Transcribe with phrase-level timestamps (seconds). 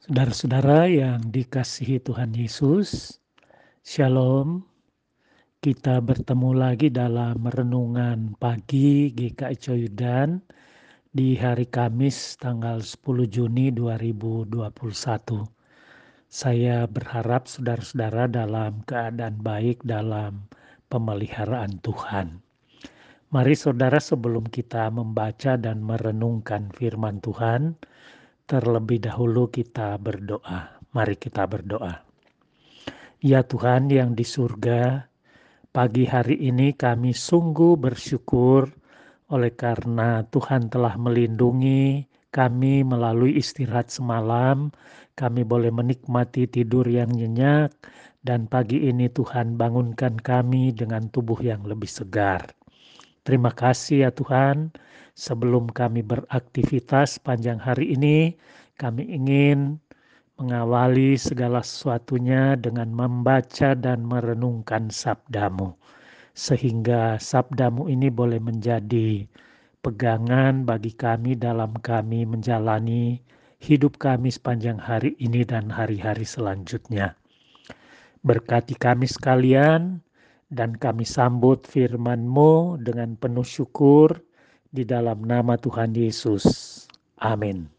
[0.00, 3.20] Saudara-saudara yang dikasihi Tuhan Yesus,
[3.84, 4.64] Shalom.
[5.60, 10.40] Kita bertemu lagi dalam renungan pagi GKI Coyudan
[11.12, 14.72] di hari Kamis tanggal 10 Juni 2021.
[16.32, 20.48] Saya berharap saudara-saudara dalam keadaan baik dalam
[20.88, 22.40] pemeliharaan Tuhan.
[23.36, 27.76] Mari saudara sebelum kita membaca dan merenungkan firman Tuhan,
[28.50, 30.82] terlebih dahulu kita berdoa.
[30.90, 32.02] Mari kita berdoa.
[33.22, 35.06] Ya Tuhan yang di surga,
[35.70, 38.66] pagi hari ini kami sungguh bersyukur
[39.30, 44.74] oleh karena Tuhan telah melindungi kami melalui istirahat semalam.
[45.14, 47.70] Kami boleh menikmati tidur yang nyenyak,
[48.26, 52.50] dan pagi ini Tuhan bangunkan kami dengan tubuh yang lebih segar.
[53.22, 54.72] Terima kasih ya Tuhan.
[55.12, 58.32] Sebelum kami beraktivitas panjang hari ini,
[58.80, 59.76] kami ingin
[60.40, 65.76] mengawali segala sesuatunya dengan membaca dan merenungkan sabdamu.
[66.32, 69.28] Sehingga sabdamu ini boleh menjadi
[69.84, 73.20] pegangan bagi kami dalam kami menjalani
[73.60, 77.12] hidup kami sepanjang hari ini dan hari-hari selanjutnya.
[78.24, 80.00] Berkati kami sekalian,
[80.50, 84.18] dan kami sambut firman-Mu dengan penuh syukur
[84.74, 86.44] di dalam nama Tuhan Yesus.
[87.22, 87.70] Amin.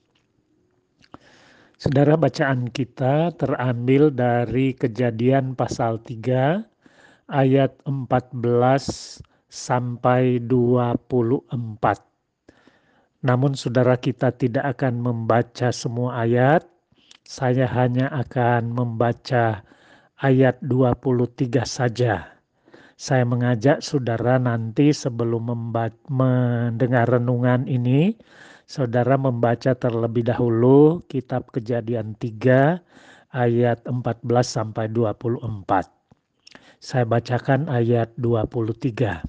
[1.76, 6.64] Saudara bacaan kita terambil dari kejadian pasal 3
[7.28, 9.20] ayat 14
[9.52, 11.42] sampai 24.
[13.22, 16.64] Namun saudara kita tidak akan membaca semua ayat,
[17.26, 19.66] saya hanya akan membaca
[20.22, 22.41] ayat 23 saja
[23.02, 25.50] saya mengajak saudara nanti sebelum
[26.06, 28.14] mendengar renungan ini,
[28.70, 32.78] saudara membaca terlebih dahulu kitab Kejadian 3
[33.34, 35.90] ayat 14 sampai 24.
[36.78, 39.26] Saya bacakan ayat 23.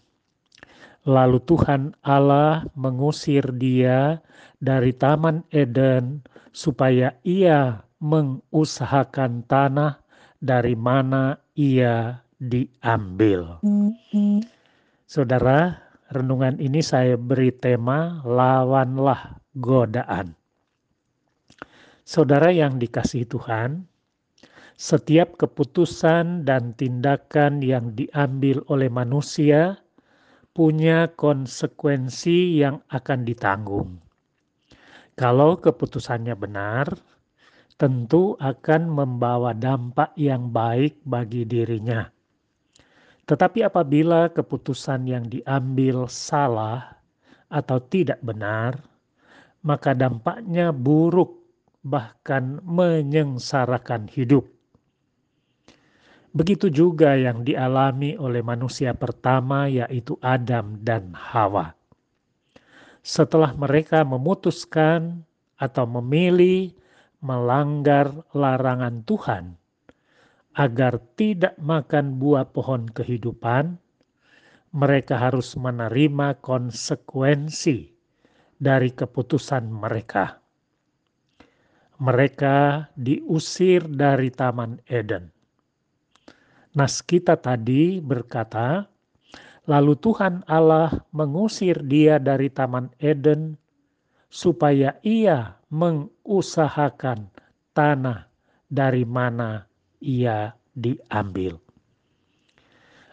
[1.09, 4.21] Lalu Tuhan Allah mengusir dia
[4.61, 6.21] dari Taman Eden
[6.53, 9.97] supaya ia mengusahakan tanah
[10.45, 13.63] dari mana ia diambil.
[15.07, 15.79] Saudara,
[16.11, 20.35] renungan ini saya beri tema lawanlah godaan.
[22.03, 23.87] Saudara yang dikasihi Tuhan,
[24.75, 29.79] setiap keputusan dan tindakan yang diambil oleh manusia
[30.51, 34.03] punya konsekuensi yang akan ditanggung.
[35.15, 36.91] Kalau keputusannya benar,
[37.79, 42.11] tentu akan membawa dampak yang baik bagi dirinya
[43.23, 46.99] tetapi apabila keputusan yang diambil salah
[47.47, 48.83] atau tidak benar,
[49.63, 51.39] maka dampaknya buruk,
[51.87, 54.47] bahkan menyengsarakan hidup.
[56.33, 61.77] Begitu juga yang dialami oleh manusia pertama, yaitu Adam dan Hawa.
[63.05, 65.23] Setelah mereka memutuskan
[65.61, 66.73] atau memilih
[67.23, 69.62] melanggar larangan Tuhan,
[70.53, 73.81] agar tidak makan buah pohon kehidupan,
[74.73, 77.93] mereka harus menerima konsekuensi
[78.57, 80.41] dari keputusan mereka.
[82.03, 85.31] Mereka diusir dari Taman Eden.
[86.73, 88.89] Nas kita tadi berkata,
[89.69, 93.61] lalu Tuhan Allah mengusir dia dari Taman Eden
[94.33, 97.29] supaya ia mengusahakan
[97.77, 98.25] tanah
[98.73, 99.69] dari mana
[100.03, 101.57] ia diambil.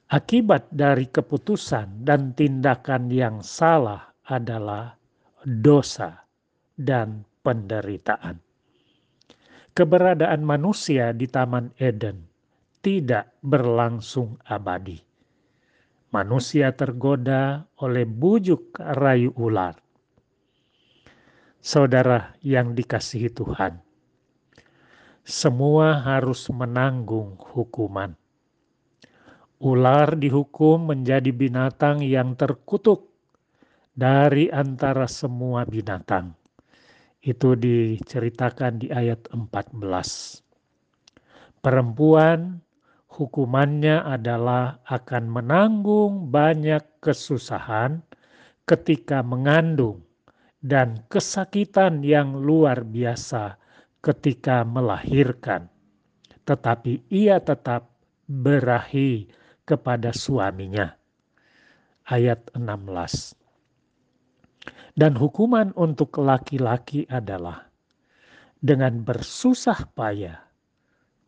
[0.10, 4.98] Akibat dari keputusan dan tindakan yang salah adalah
[5.46, 6.26] dosa
[6.74, 8.42] dan penderitaan.
[9.78, 12.26] Keberadaan manusia di Taman Eden
[12.82, 14.98] tidak berlangsung abadi.
[16.10, 19.78] Manusia tergoda oleh bujuk rayu ular.
[21.62, 23.78] Saudara yang dikasihi Tuhan,
[25.30, 28.18] semua harus menanggung hukuman.
[29.62, 33.14] Ular dihukum menjadi binatang yang terkutuk
[33.94, 36.34] dari antara semua binatang.
[37.22, 40.42] Itu diceritakan di ayat 14.
[41.62, 42.58] Perempuan
[43.14, 48.02] hukumannya adalah akan menanggung banyak kesusahan
[48.66, 50.02] ketika mengandung
[50.58, 53.59] dan kesakitan yang luar biasa
[54.00, 55.68] ketika melahirkan,
[56.48, 57.92] tetapi ia tetap
[58.26, 59.28] berahi
[59.68, 60.96] kepada suaminya.
[62.08, 63.36] Ayat 16.
[64.96, 67.70] Dan hukuman untuk laki-laki adalah
[68.60, 70.40] dengan bersusah payah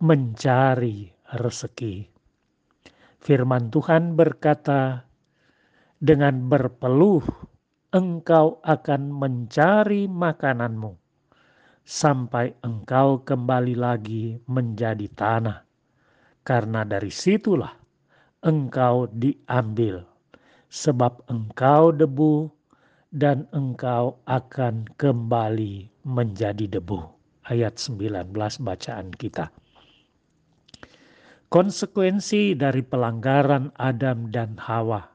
[0.02, 1.08] mencari
[1.38, 2.10] rezeki.
[3.22, 5.06] Firman Tuhan berkata,
[6.02, 7.22] "Dengan berpeluh
[7.94, 11.01] engkau akan mencari makananmu
[11.92, 15.68] sampai engkau kembali lagi menjadi tanah,
[16.48, 17.76] karena dari situlah
[18.40, 20.08] engkau diambil,
[20.72, 22.48] sebab engkau debu
[23.12, 27.20] dan engkau akan kembali menjadi debu."
[27.52, 28.32] Ayat 19
[28.64, 29.52] bacaan kita.
[31.52, 35.12] Konsekuensi dari pelanggaran Adam dan Hawa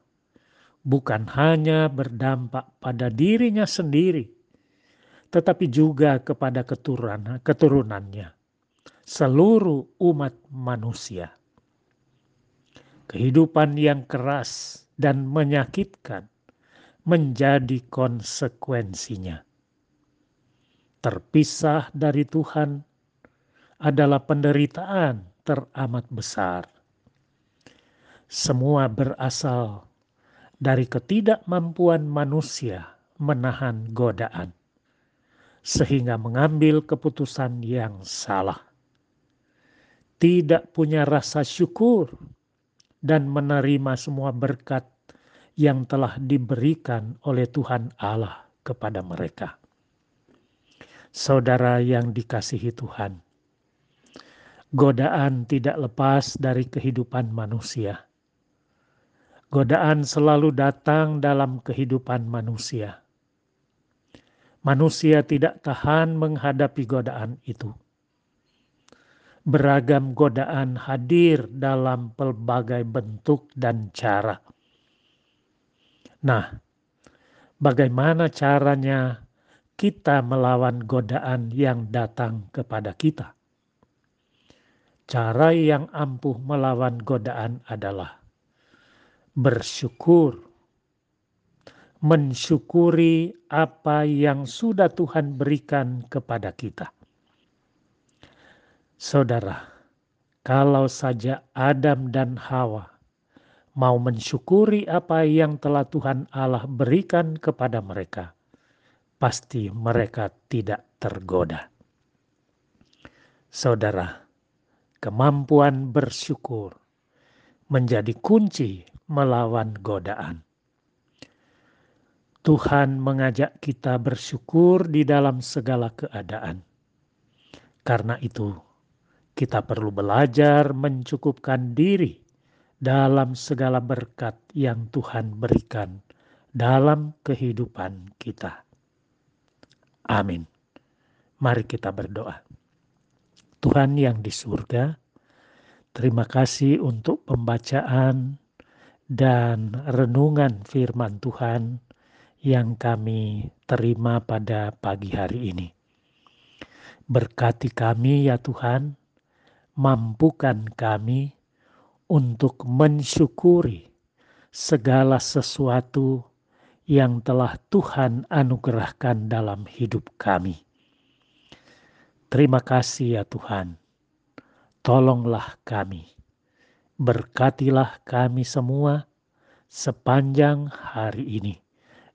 [0.85, 4.36] bukan hanya berdampak pada dirinya sendiri,
[5.29, 8.31] tetapi juga kepada keturunan, keturunannya,
[9.03, 11.35] seluruh umat manusia.
[13.07, 16.27] Kehidupan yang keras dan menyakitkan
[17.07, 19.39] menjadi konsekuensinya.
[20.99, 22.83] Terpisah dari Tuhan
[23.79, 26.67] adalah penderitaan teramat besar.
[28.27, 29.87] Semua berasal
[30.59, 34.56] dari ketidakmampuan manusia menahan godaan,
[35.67, 38.63] sehingga mengambil keputusan yang salah.
[40.15, 42.07] Tidak punya rasa syukur
[43.03, 44.87] dan menerima semua berkat
[45.59, 49.59] yang telah diberikan oleh Tuhan Allah kepada mereka.
[51.11, 53.19] Saudara yang dikasihi Tuhan,
[54.71, 58.07] godaan tidak lepas dari kehidupan manusia.
[59.51, 63.03] Godaan selalu datang dalam kehidupan manusia.
[64.67, 67.71] Manusia tidak tahan menghadapi godaan itu.
[69.47, 74.35] Beragam godaan hadir dalam pelbagai bentuk dan cara.
[76.27, 76.51] Nah,
[77.55, 79.23] bagaimana caranya
[79.79, 83.39] kita melawan godaan yang datang kepada kita?
[85.07, 88.19] Cara yang ampuh melawan godaan adalah
[89.31, 90.46] bersyukur,
[92.01, 96.93] mensyukuri apa yang sudah Tuhan berikan kepada kita.
[98.97, 99.61] Saudara,
[100.41, 102.87] kalau saja Adam dan Hawa
[103.77, 108.33] mau mensyukuri apa yang telah Tuhan Allah berikan kepada mereka,
[109.21, 111.69] pasti mereka tidak tergoda.
[113.53, 114.25] Saudara,
[114.97, 116.73] kemampuan bersyukur
[117.69, 120.46] menjadi kunci melawan godaan.
[122.47, 126.63] Tuhan mengajak kita bersyukur di dalam segala keadaan.
[127.83, 128.55] Karena itu,
[129.35, 132.15] kita perlu belajar mencukupkan diri
[132.79, 135.99] dalam segala berkat yang Tuhan berikan
[136.47, 138.63] dalam kehidupan kita.
[140.07, 140.47] Amin.
[141.43, 142.47] Mari kita berdoa.
[143.59, 144.95] Tuhan yang di surga,
[145.91, 148.39] terima kasih untuk pembacaan
[149.03, 151.83] dan renungan firman Tuhan
[152.45, 155.67] yang kami terima pada pagi hari ini.
[157.09, 158.93] Berkati kami ya Tuhan,
[159.73, 161.33] mampukan kami
[162.05, 163.89] untuk mensyukuri
[164.53, 166.21] segala sesuatu
[166.85, 170.61] yang telah Tuhan anugerahkan dalam hidup kami.
[172.29, 173.79] Terima kasih ya Tuhan.
[174.85, 176.05] Tolonglah kami.
[177.01, 179.05] Berkatilah kami semua
[179.67, 181.66] sepanjang hari ini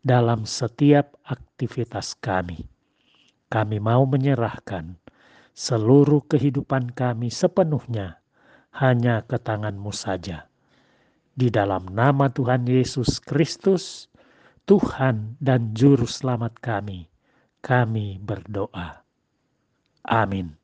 [0.02, 2.66] dalam setiap aktivitas kami.
[3.46, 4.98] Kami mau menyerahkan
[5.54, 8.18] seluruh kehidupan kami sepenuhnya
[8.74, 10.50] hanya ke tanganmu saja.
[11.32, 14.10] Di dalam nama Tuhan Yesus Kristus,
[14.68, 17.08] Tuhan dan Juru Selamat kami,
[17.64, 19.04] kami berdoa.
[20.04, 20.61] Amin.